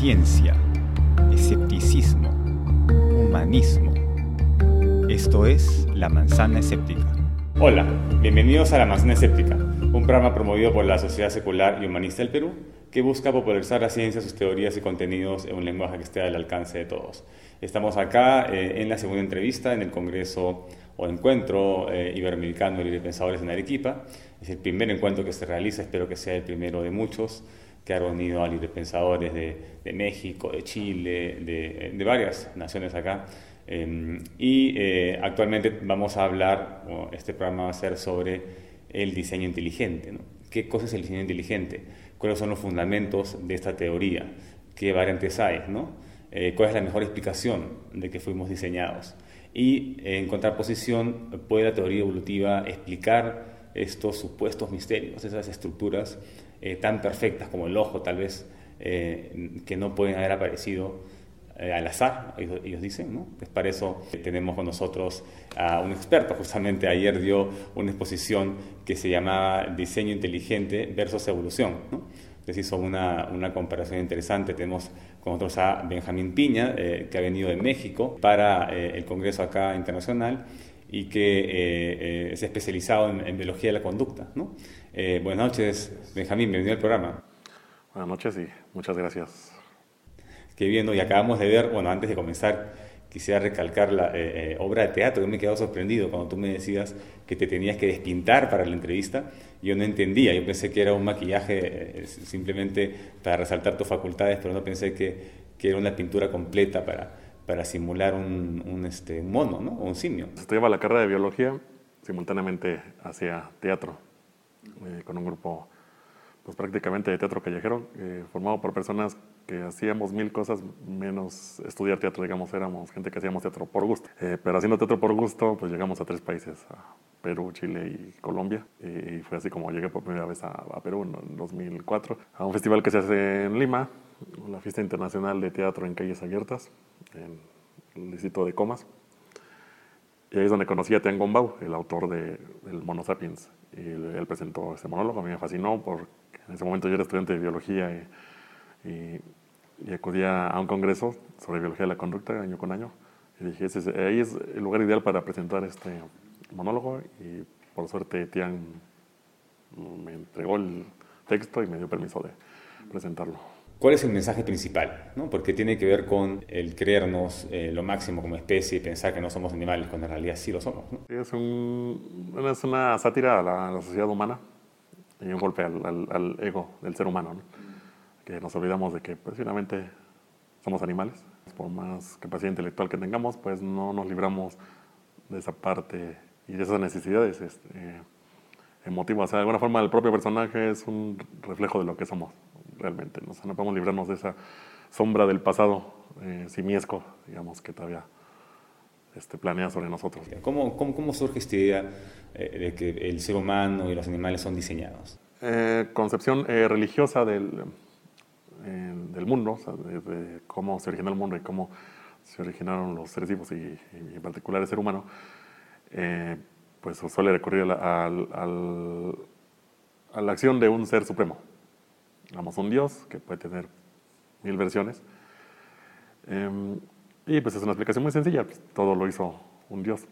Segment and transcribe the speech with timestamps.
[0.00, 0.56] ciencia,
[1.30, 2.30] escepticismo,
[3.18, 3.92] humanismo.
[5.10, 7.06] Esto es La Manzana Escéptica.
[7.58, 7.84] Hola,
[8.22, 12.32] bienvenidos a La Manzana Escéptica, un programa promovido por la Sociedad Secular y Humanista del
[12.32, 12.52] Perú
[12.90, 16.34] que busca popularizar la ciencia, sus teorías y contenidos en un lenguaje que esté al
[16.34, 17.22] alcance de todos.
[17.60, 23.00] Estamos acá eh, en la segunda entrevista en el Congreso o Encuentro eh, Iberoamericano de
[23.00, 24.06] Pensadores en Arequipa.
[24.40, 27.44] Es el primer encuentro que se realiza, espero que sea el primero de muchos
[27.84, 33.26] que ha reunido a librepensadores de, de México, de Chile, de, varias naciones acá.
[33.66, 38.42] Eh, y eh, actualmente vamos a hablar, o este programa va a ser sobre
[38.90, 40.12] el diseño inteligente.
[40.50, 41.82] ¿Qué cosa es el diseño inteligente?
[42.18, 44.30] ¿Cuáles son los fundamentos de esta teoría?
[44.74, 45.62] ¿Qué variantes hay?
[45.68, 45.90] ¿no?
[46.32, 49.14] Eh, ¿Cuál es la mejor explicación de que fuimos diseñados?
[49.54, 56.18] Y en contraposición, ¿puede la teoría evolutiva explicar estos supuestos misterios, esas estructuras
[56.60, 58.46] eh, tan perfectas como el ojo, tal vez,
[58.80, 61.00] eh, que no pueden haber aparecido
[61.58, 63.26] eh, al azar, ellos, ellos, dicen, ¿no?
[63.38, 65.24] Pues para eso tenemos con nosotros
[65.56, 71.76] a un experto, justamente ayer dio una exposición que se llamaba Diseño Inteligente versus Evolución,
[71.90, 72.02] ¿no?
[72.40, 77.50] Entonces hizo una, una comparación interesante, tenemos con nosotros a Benjamín Piña, que ha venido
[77.50, 80.46] de México para el Congreso acá internacional,
[80.92, 84.28] y que eh, es especializado en, en, biología de la conducta.
[84.34, 84.56] ¿no?
[84.92, 87.24] Eh, buenas noches, Benjamín, bienvenido al programa.
[87.94, 89.52] Buenas noches y muchas gracias.
[90.56, 90.94] Qué bien, ¿no?
[90.94, 92.74] y acabamos de ver, bueno, antes de comenzar,
[93.08, 95.22] quisiera recalcar la eh, obra de teatro.
[95.22, 96.94] Yo me he quedado sorprendido cuando tú me decías
[97.26, 99.30] que te tenías que despintar para la entrevista.
[99.62, 104.52] Yo no entendía, yo pensé que era un maquillaje simplemente para resaltar tus facultades, pero
[104.54, 105.16] no pensé que,
[105.56, 109.72] que era una pintura completa para, para simular un, un, este, mono ¿no?
[109.72, 110.28] o un simio.
[110.36, 111.58] Estudiaba la carrera de biología,
[112.02, 113.98] simultáneamente hacía teatro
[114.86, 115.66] eh, con un grupo
[116.44, 119.16] pues prácticamente de teatro callejero, eh, formado por personas
[119.48, 124.08] que hacíamos mil cosas menos estudiar teatro, digamos, éramos gente que hacíamos teatro por gusto.
[124.20, 128.20] Eh, pero haciendo teatro por gusto, pues llegamos a tres países, a Perú, Chile y
[128.20, 128.64] Colombia.
[128.78, 132.52] Y fue así como llegué por primera vez a, a Perú en 2004, a un
[132.52, 133.90] festival que se hace en Lima,
[134.48, 136.70] la Fiesta Internacional de Teatro en Calles Abiertas,
[137.14, 137.40] en
[137.94, 138.86] el distrito de Comas.
[140.30, 143.50] Y ahí es donde conocí a Tian Gombao, el autor de, del Mono Sapiens.
[143.76, 146.06] Y él presentó este monólogo, a mí me fascinó porque
[146.48, 148.08] en ese momento yo era estudiante de biología
[148.84, 149.20] y,
[149.84, 152.92] y, acudía a un congreso sobre biología de la conducta año con año.
[153.40, 156.00] Y dije, ese ahí es el lugar ideal para presentar este
[156.54, 157.44] monólogo y
[157.74, 158.58] por suerte Tian
[159.76, 160.84] me entregó el
[161.26, 162.30] texto y me dio permiso de
[162.90, 163.38] presentarlo.
[163.80, 165.10] ¿Cuál es el mensaje principal?
[165.16, 165.30] ¿no?
[165.30, 169.22] Porque tiene que ver con el creernos eh, lo máximo como especie y pensar que
[169.22, 170.84] no somos animales cuando en realidad sí lo somos.
[170.92, 170.98] ¿no?
[171.08, 174.38] Es, un, es, una sátira a la, a la, sociedad humana
[175.18, 177.32] y un golpe al, al, al ego del ser humano.
[177.32, 177.40] ¿no?
[178.22, 179.88] Que nos olvidamos de que pues, finalmente
[180.62, 181.24] somos animales.
[181.56, 184.58] Por más capacidad intelectual que tengamos, pues no nos libramos
[185.30, 188.02] de esa parte y de esas necesidades este,
[188.84, 189.24] emotivas.
[189.24, 192.30] O sea, de alguna forma el propio personaje es un reflejo de lo que somos
[192.80, 193.20] realmente.
[193.24, 193.32] ¿no?
[193.32, 194.34] O sea, no podemos librarnos de esa
[194.90, 198.04] sombra del pasado eh, simiesco, digamos, que todavía
[199.14, 200.26] este, planea sobre nosotros.
[200.42, 201.90] ¿Cómo, cómo, cómo surge esta idea
[202.34, 205.18] eh, de que el ser humano y los animales son diseñados?
[205.40, 207.64] Eh, concepción religiosa del,
[208.62, 211.70] del mundo, o sea, de, de, cómo se originó el mundo y cómo
[212.24, 215.06] se originaron los seres vivos y, y en particular el ser humano,
[216.82, 218.48] pues suele recurrir a la, a, a,
[220.12, 221.38] a la acción de un ser supremo
[222.56, 223.68] un Dios que puede tener
[224.42, 225.02] mil versiones.
[226.26, 226.78] Eh,
[227.26, 230.06] y pues es una explicación muy sencilla, pues, todo lo hizo un Dios.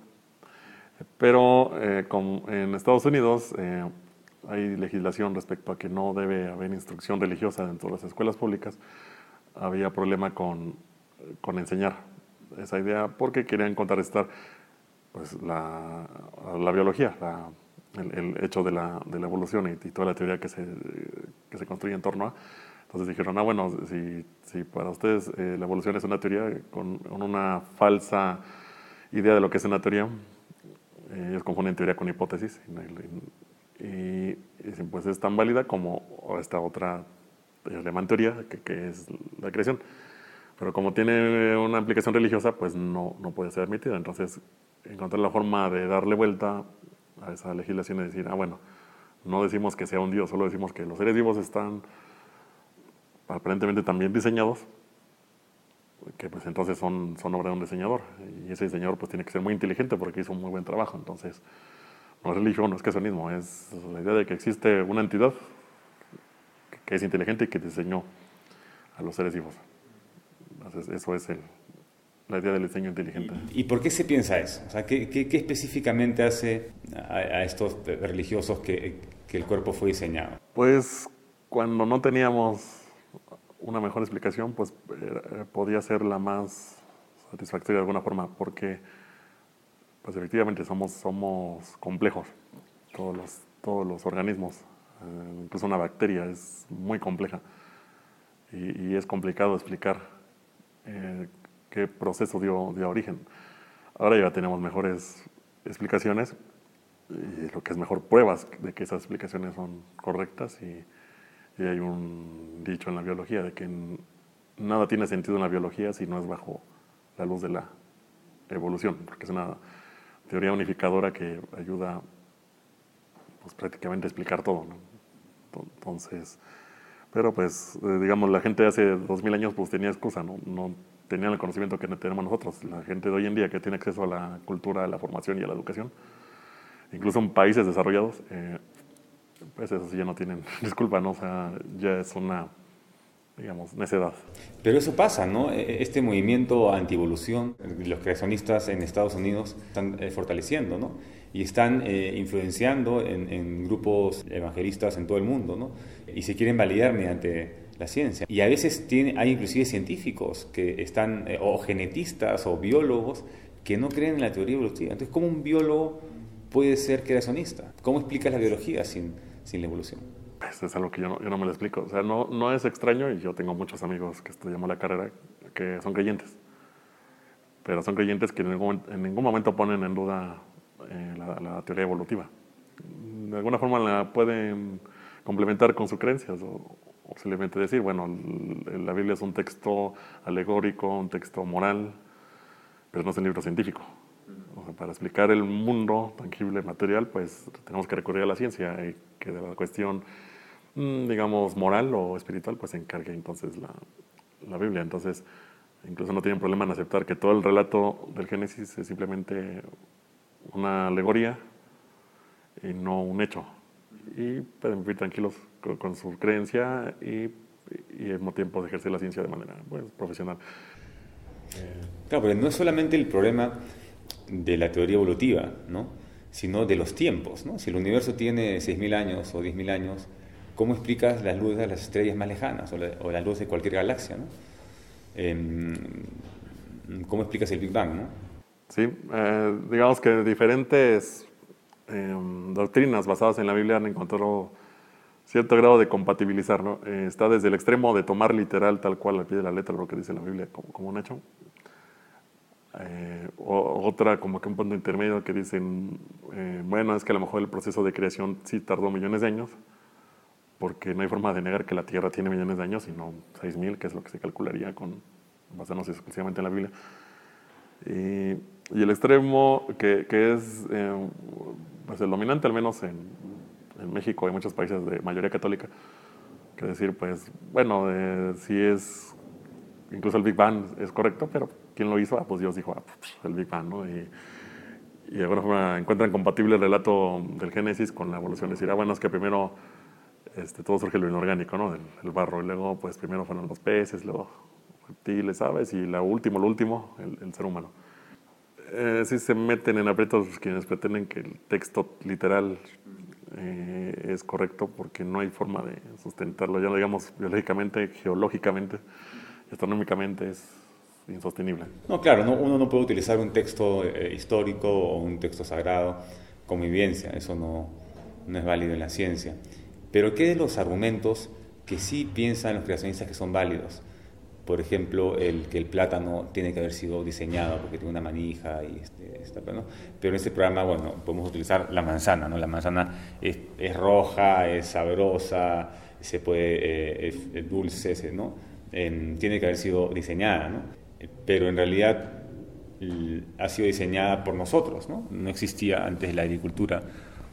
[1.16, 2.06] Pero eh,
[2.48, 3.88] en Estados Unidos eh,
[4.48, 8.78] hay legislación respecto a que no debe haber instrucción religiosa dentro de las escuelas públicas.
[9.54, 10.76] Había problema con,
[11.40, 11.96] con enseñar
[12.56, 14.28] esa idea porque querían contrarrestar
[15.12, 16.08] pues, la,
[16.58, 17.48] la biología, la,
[17.98, 20.66] el, el, hecho de la, de la evolución y, y, toda la teoría que se,
[21.50, 22.34] que se construye en torno a.
[22.88, 26.98] Entonces dijeron, ah, bueno, si, si para ustedes eh, la evolución es una teoría con,
[26.98, 28.40] con, una falsa
[29.12, 30.08] idea de lo que es una teoría,
[31.10, 32.62] eh, ellos confunden teoría con hipótesis.
[33.78, 36.02] Y, y, dicen, pues es tan válida como
[36.40, 37.04] esta otra,
[37.68, 39.06] ellos llaman teoría, que, que es
[39.38, 39.80] la creación.
[40.58, 43.96] Pero como tiene una implicación religiosa, pues no, no puede ser admitida.
[43.96, 44.40] Entonces,
[44.84, 46.64] encontrar la forma de darle vuelta
[47.22, 48.58] a esa legislación y decir, ah, bueno,
[49.24, 51.82] no decimos que sea un Dios, solo decimos que los seres vivos están
[53.28, 54.66] aparentemente también diseñados,
[56.16, 58.00] que pues entonces son, son obra de un diseñador.
[58.46, 60.96] Y ese diseñador pues tiene que ser muy inteligente porque hizo un muy buen trabajo.
[60.96, 61.42] Entonces,
[62.24, 65.34] no es religión, no es creacionismo, es la idea de que existe una entidad
[66.84, 68.02] que es inteligente y que diseñó
[68.96, 69.54] a los seres vivos.
[70.90, 71.40] Eso es el,
[72.28, 73.34] la idea del diseño inteligente.
[73.52, 74.62] ¿Y, por qué se piensa eso?
[74.66, 80.38] O sea, ¿qué, qué, específicamente hace a, estos religiosos que, que, el cuerpo fue diseñado?
[80.52, 81.08] Pues
[81.48, 82.82] cuando no teníamos
[83.60, 86.82] una mejor explicación, pues eh, podía ser la más
[87.30, 88.80] satisfactoria de alguna forma, porque
[90.02, 92.26] pues efectivamente somos, somos complejos,
[92.94, 94.60] todos los, todos los organismos,
[95.02, 97.40] eh, incluso una bacteria es muy compleja
[98.52, 100.00] y, es complicado explicar
[100.86, 101.28] eh,
[101.70, 103.20] qué proceso dio, dio origen.
[103.98, 105.24] Ahora ya tenemos mejores
[105.64, 106.36] explicaciones
[107.10, 110.84] y lo que es mejor, pruebas de que esas explicaciones son correctas y,
[111.58, 113.68] y hay un dicho en la biología de que
[114.58, 116.62] nada tiene sentido en la biología si no es bajo
[117.16, 117.68] la luz de la
[118.50, 119.56] evolución, porque es una
[120.28, 122.02] teoría unificadora que ayuda
[123.42, 124.66] pues, prácticamente a explicar todo.
[125.76, 126.38] Entonces,
[127.12, 130.36] pero pues, eh, digamos, la gente hace dos mil años pues tenía excusa, ¿no?
[130.44, 130.74] no
[131.08, 132.62] tenían el conocimiento que tenemos nosotros.
[132.64, 135.38] La gente de hoy en día que tiene acceso a la cultura, a la formación
[135.38, 135.90] y a la educación,
[136.92, 138.58] incluso en países desarrollados, eh,
[139.56, 141.10] pues eso sí ya no tienen disculpa, ¿no?
[141.10, 142.48] O sea, ya es una,
[143.36, 144.12] digamos, necedad.
[144.62, 145.50] Pero eso pasa, ¿no?
[145.50, 150.92] E, e, este movimiento anti-evolución, los creacionistas en Estados Unidos están eh, fortaleciendo, ¿no?
[151.32, 155.72] Y están eh, influenciando en, en, grupos evangelistas en todo el mundo, ¿no?
[156.14, 158.26] Y se quieren validar mediante la ciencia.
[158.28, 163.24] Y a veces tiene, hay inclusive científicos que están, eh, o genetistas o biólogos,
[163.64, 164.92] que no creen en la teoría evolutiva.
[164.92, 166.00] Entonces, ¿cómo un biólogo
[166.50, 167.72] puede ser creacionista?
[167.82, 169.14] ¿Cómo explica la biología sin,
[169.44, 170.00] sin la evolución?
[170.38, 171.82] Pues es algo que yo no, yo no me lo explico.
[171.82, 175.10] O sea, no, no es extraño y yo tengo muchos amigos que estudiamos la carrera
[175.54, 176.36] que son creyentes.
[177.62, 180.42] Pero son creyentes que en ningún, en ningún momento ponen en duda
[180.88, 182.30] eh, la, la, teoría evolutiva.
[183.28, 184.80] De alguna forma la pueden
[185.24, 186.78] complementar con sus creencias o,
[187.08, 189.94] o simplemente decir, bueno, la Biblia es un texto
[190.24, 191.92] alegórico, un texto moral,
[192.90, 193.80] pero no es un libro científico.
[194.76, 199.32] para explicar el mundo tangible, material, pues tenemos que recurrir a la ciencia y que
[199.32, 200.04] de la cuestión,
[200.74, 203.70] mm, digamos, moral o espiritual, pues se encargue entonces la,
[204.46, 204.82] la Biblia.
[204.82, 205.24] Entonces,
[205.88, 209.62] incluso no tienen problema en aceptar que todo el relato del Génesis es simplemente
[210.52, 211.38] una alegoría
[212.62, 213.46] y no un hecho.
[214.16, 215.34] Y pueden vivir tranquilos
[215.78, 217.30] con, su creencia y,
[217.98, 220.38] y, al mismo tiempo ejercer la ciencia de manera pues, profesional.
[222.08, 223.58] Claro, pero no es solamente el problema
[224.30, 225.88] de la teoría evolutiva, ¿no?
[226.30, 227.46] sino de los tiempos.
[227.46, 227.58] ¿no?
[227.58, 230.08] Si el universo tiene 6.000 años o 10.000 años,
[230.54, 234.16] ¿cómo explicas las luces de las estrellas más lejanas o la, luz de cualquier galaxia?
[234.16, 234.24] ¿no?
[235.14, 235.74] Em,
[237.08, 237.94] ¿Cómo explicas el Big Bang?
[237.94, 238.08] ¿no?
[238.68, 241.27] Sí, eh, digamos que diferentes
[241.88, 244.50] em, doctrinas basadas en la Biblia han encontrado
[245.28, 246.80] cierto grado de compatibilizar, ¿no?
[246.86, 249.76] Eh, está desde el extremo de tomar literal tal cual al pie de la letra
[249.76, 251.20] lo que dice la Biblia como, como un hecho.
[252.80, 255.98] Eh, o, otra como que un punto intermedio que dicen,
[256.32, 259.26] eh, bueno, es que a lo mejor el proceso de creación sí tardó millones de
[259.26, 259.50] años,
[260.58, 263.12] porque no hay forma de negar que la Tierra tiene millones de años, sino
[263.42, 265.02] 6.000, que es lo que se calcularía con
[265.56, 266.70] basándonos exclusivamente en la Biblia.
[267.86, 270.66] Y, el extremo que, que es
[271.88, 272.96] pues el dominante, al menos en,
[273.80, 275.68] en México hay muchos países de mayoría católica,
[276.56, 279.16] que decir, pues, bueno, eh, si es,
[279.90, 282.16] incluso el Big Bang es correcto, pero ¿quién lo hizo?
[282.18, 283.88] Ah, pues Dios dijo, ah, pues, el Big Bang, ¿no?
[283.88, 284.08] Y,
[285.08, 288.50] y de alguna forma encuentran compatible el relato del Génesis con la evolución.
[288.50, 289.52] Decir, ah, bueno, es que primero
[290.36, 291.74] este, todo surge lo inorgánico, ¿no?
[291.74, 294.30] El, barro, y luego, pues, primero fueron los peces, luego
[294.86, 295.72] reptiles, ¿sabes?
[295.72, 297.70] Y lo último, lo último, el, ser humano.
[298.70, 302.58] Eh, sí se meten en aprietos quienes pretenden que el texto literal
[303.36, 308.78] eh, es correcto porque no hay forma de sustentarlo, ya lo digamos biológicamente, geológicamente,
[309.50, 310.44] astronómicamente es
[311.08, 311.64] insostenible.
[311.88, 316.02] No, claro, no, uno no puede utilizar un texto eh, histórico o un texto sagrado
[316.46, 317.70] como evidencia, eso no,
[318.26, 319.34] no es válido en la ciencia.
[319.90, 321.30] Pero ¿qué de los argumentos
[321.64, 323.82] que sí piensan los creacionistas que son válidos?
[324.48, 328.64] Por ejemplo, el que el plátano tiene que haber sido diseñado porque tiene una manija
[328.64, 329.62] y este, pero,
[330.00, 332.38] pero en este programa, bueno, podemos utilizar la manzana, ¿no?
[332.38, 335.68] La manzana es, es roja, es sabrosa,
[336.00, 338.36] se puede, eh, es, dulce, ¿no?
[338.70, 340.62] tiene que haber sido diseñada, ¿no?
[341.26, 342.22] Pero en realidad
[343.36, 345.06] ha sido diseñada por nosotros, ¿no?
[345.10, 346.84] No existía antes de la agricultura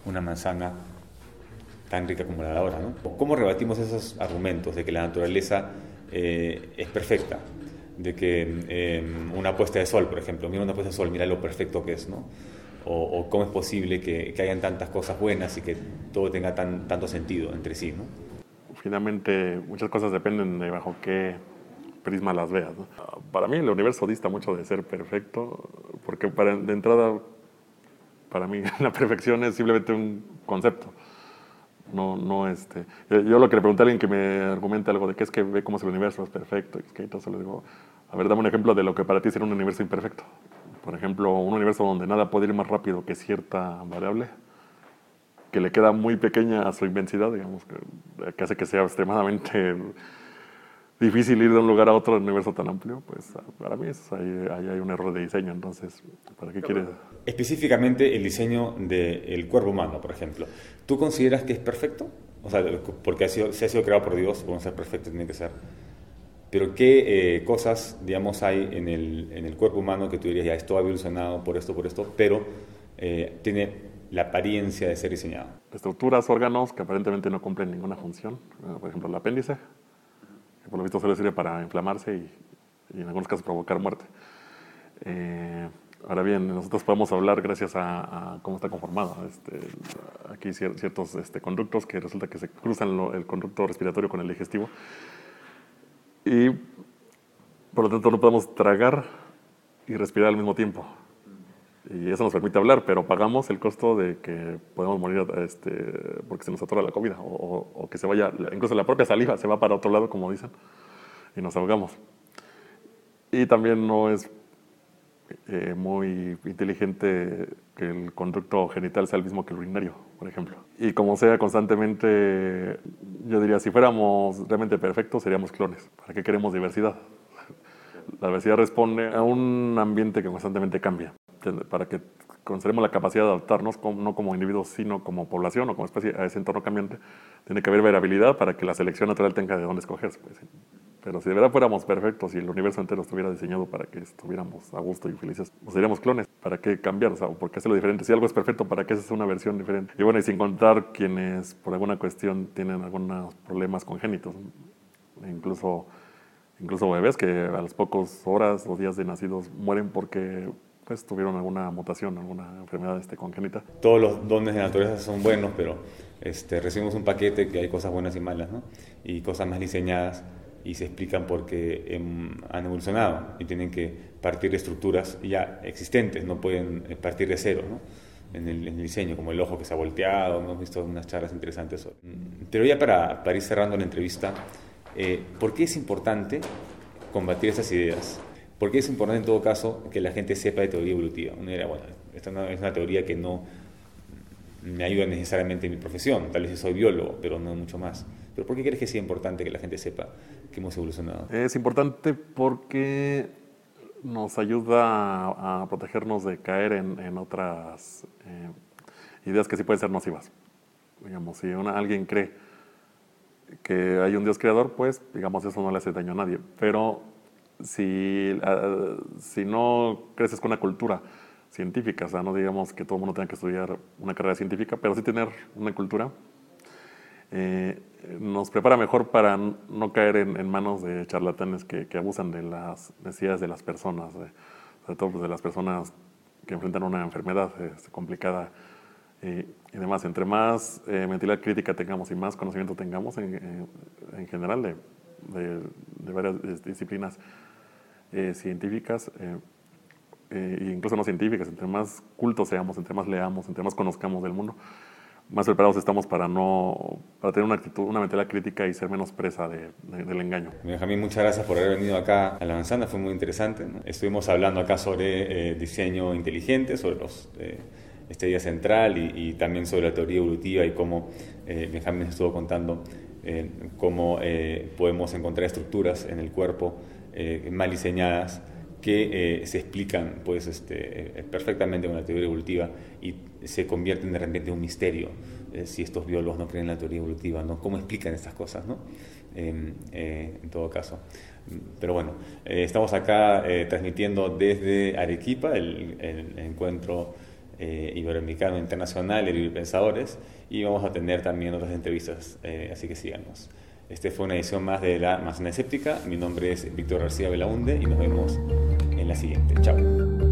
[0.04, 0.74] una manzana
[1.90, 2.94] tan rica como la de ahora, ¿no?
[3.16, 5.72] ¿Cómo rebatimos esos argumentos de que la naturaleza
[6.18, 7.40] eh, es perfecta.
[7.98, 11.26] De que em, una puesta de sol, por ejemplo, mira una puesta de sol, mira
[11.26, 12.26] lo perfecto que es, ¿no?
[12.86, 15.76] O, cómo es posible que, hayan tantas cosas buenas y que
[16.14, 18.04] todo tenga tanto sentido entre sí, ¿no?
[18.76, 21.36] Finalmente, muchas cosas dependen de bajo qué
[22.04, 22.74] prisma las veas.
[23.32, 25.70] Para mí el universo dista mucho de ser perfecto,
[26.06, 27.20] porque para, de entrada,
[28.30, 30.94] para mí la perfección es simplemente un concepto.
[31.94, 32.86] No, no, este.
[33.10, 35.44] Yo lo que le pregunté a alguien que me argumente algo de que es que
[35.44, 37.64] ve cómo es el universo, es perfecto, es que entonces le digo,
[38.10, 40.24] a ver, dame un ejemplo de lo que para ti sería un universo imperfecto.
[40.84, 44.28] Por ejemplo, un universo donde nada puede ir más rápido que cierta variable
[45.56, 49.74] que le queda muy pequeña a su inmensidad, digamos, que, hace que sea extremadamente
[51.00, 53.88] difícil ir de un lugar a otro en un universo tan amplio, pues para mí
[53.88, 55.52] es, ahí, hay un error de diseño.
[55.52, 56.04] Entonces,
[56.40, 56.86] ¿para qué quieres?
[57.26, 60.46] Específicamente el diseño del cuerpo humano, por ejemplo.
[60.86, 62.10] ¿Tú consideras que es perfecto?
[62.44, 62.64] O sea,
[63.04, 65.52] porque ha sido, se ha sido creado por Dios, puede ser perfecto, tiene que ser.
[66.52, 70.46] Pero ¿qué eh, cosas, digamos, hay en el, en el cuerpo humano que tú dirías,
[70.46, 72.46] ya esto ha evolucionado por esto, por esto, pero
[72.98, 75.48] eh, tiene la apariencia de ser diseñado.
[75.74, 78.40] Estructuras, órganos que aparentemente no cumplen ninguna función.
[78.80, 79.58] Por ejemplo, el apéndice,
[80.70, 84.06] por lo visto solo sirve para inflamarse y, en algunos casos provocar muerte.
[85.02, 85.68] Eh,
[86.08, 89.18] ahora bien, nosotros podemos hablar gracias a, cómo está conformado.
[89.28, 89.60] Este,
[90.32, 94.70] aquí ciertos este, conductos que resulta que se cruzan el conducto respiratorio con el digestivo.
[96.24, 96.50] Y
[97.74, 99.04] por lo tanto no podemos tragar
[99.88, 100.86] y respirar al mismo tiempo
[101.90, 105.72] y eso nos permite hablar, pero pagamos el costo de que podemos morir este,
[106.28, 109.48] porque se nos atora la comida o, que se vaya, incluso la propia saliva se
[109.48, 110.50] va para otro lado, como dicen,
[111.36, 111.98] y nos ahogamos.
[113.32, 114.32] Y también no es
[115.48, 120.58] eh, muy inteligente que el conducto genital sea el mismo que el urinario, por ejemplo.
[120.80, 122.80] Y como sea constantemente,
[123.28, 125.90] yo diría, si fuéramos realmente perfectos, seríamos clones.
[125.98, 126.96] ¿Para qué queremos diversidad?
[128.22, 131.14] La diversidad responde a un ambiente que constantemente cambia
[131.52, 132.02] para que
[132.44, 136.26] conservemos la capacidad de adaptarnos, no como individuos, sino como población o como especie a
[136.26, 137.00] ese entorno cambiante,
[137.46, 140.12] tiene que haber variabilidad para que la selección natural tenga de dónde escoger.
[140.22, 140.40] Pues,
[141.04, 144.74] Pero si de verdad fuéramos perfectos y el universo entero estuviera diseñado para que estuviéramos
[144.74, 146.28] a gusto y felices, pues seríamos clones.
[146.42, 147.14] ¿Para qué cambiar?
[147.14, 148.04] O sea, ¿por qué hacerlo diferente?
[148.04, 149.94] Si algo es perfecto, ¿para qué es una versión diferente?
[149.98, 154.36] Y bueno, y sin contar quienes por alguna cuestión tienen algunos problemas congénitos,
[155.28, 155.88] incluso
[156.60, 160.50] incluso bebés que a las pocas horas o días de nacidos mueren porque
[160.86, 163.64] pues tuvieron alguna mutación, alguna enfermedad este, congénita.
[163.82, 165.78] Todos los dones de naturaleza son buenos, pero
[166.22, 168.64] este, recibimos un paquete que hay cosas buenas y malas, ¿no?
[169.04, 170.24] Y cosas más diseñadas
[170.64, 172.00] y se explican porque
[172.50, 177.38] han evolucionado y tienen que partir de estructuras ya existentes, no pueden eh, partir de
[177.38, 177.80] cero, ¿no?
[178.34, 181.08] En el, en el, diseño, como el ojo que se ha volteado, hemos visto unas
[181.08, 181.88] charlas interesantes.
[182.52, 184.34] Pero ya para, para ir cerrando la entrevista,
[184.96, 186.42] eh, ¿por qué es importante
[187.14, 188.20] combatir esas ideas?
[188.60, 191.34] Porque es importante en todo caso que la gente sepa de teoría evolutiva.
[191.38, 191.84] Una era, bueno,
[192.14, 193.44] esta es una teoría que no
[194.64, 198.06] me ayuda necesariamente en mi profesión, tal vez yo soy biólogo, pero no mucho más.
[198.34, 200.10] ¿Pero por qué crees que sea importante que la gente sepa
[200.52, 201.28] que hemos evolucionado?
[201.32, 203.28] Es importante porque
[204.04, 210.32] nos ayuda a, protegernos de caer en, otras eh, ideas que sí pueden ser nocivas.
[211.04, 212.32] Digamos, si una, alguien cree
[213.64, 216.40] que hay un Dios creador, pues digamos eso no le hace daño a nadie.
[216.60, 217.02] Pero
[217.62, 221.02] si, ah, si no creces con una cultura
[221.50, 224.78] científica, o sea, no digamos que todo el mundo tenga que estudiar una carrera científica,
[224.78, 226.12] pero sí tener una cultura,
[227.32, 227.82] eh,
[228.20, 233.42] nos prepara mejor para no caer en, manos de charlatanes que, abusan de las necesidades
[233.42, 235.94] de las personas, sobre todo pues, de las personas
[236.46, 238.52] que enfrentan una enfermedad este, complicada
[239.24, 240.06] y demás.
[240.06, 243.68] Entre más eh, mentalidad crítica tengamos y más conocimiento tengamos en,
[244.16, 244.76] en general de,
[245.30, 245.62] de,
[246.00, 247.18] de varias disciplinas,
[248.16, 249.38] eh, científicas, eh,
[250.32, 254.32] eh, incluso no científicas, entre más cultos seamos, entre más leamos, entre más conozcamos del
[254.32, 254.56] mundo,
[255.30, 259.12] más preparados estamos para no para tener una actitud, una mentalidad crítica y ser menos
[259.12, 260.52] presa de, del engaño.
[260.64, 263.66] Benjamín, muchas gracias por haber venido acá a La Manzana, fue muy interesante.
[263.84, 267.30] Estuvimos hablando acá sobre eh, diseño inteligente, sobre los,
[268.08, 271.10] este día central y, y, también sobre la teoría evolutiva y cómo
[271.46, 272.84] Benjamín estuvo contando
[273.78, 274.20] cómo
[274.78, 276.80] podemos encontrar estructuras en el cuerpo
[277.18, 278.42] eh, mal diseñadas
[278.82, 282.70] que eh, se explican pues, este, eh, perfectamente con la teoría evolutiva
[283.02, 285.10] y se convierten de repente en un misterio
[285.64, 287.60] si estos biólogos no creen en la teoría evolutiva, ¿no?
[287.62, 288.80] ¿Cómo explican estas cosas, ¿no?
[289.34, 291.00] Em, en todo caso.
[291.80, 295.98] Pero bueno, estamos acá transmitiendo desde Arequipa, el,
[296.36, 297.16] encuentro
[297.58, 300.20] iberoamericano internacional de pensadores
[300.50, 302.38] y vamos a tener también otras entrevistas,
[302.70, 303.50] así que síganos.
[303.90, 306.00] Este fue una edición más de La Manzana Escéptica.
[306.08, 308.40] Mi nombre es Víctor García Belaunde y nos vemos
[308.92, 309.54] en la siguiente.
[309.62, 310.25] Chao.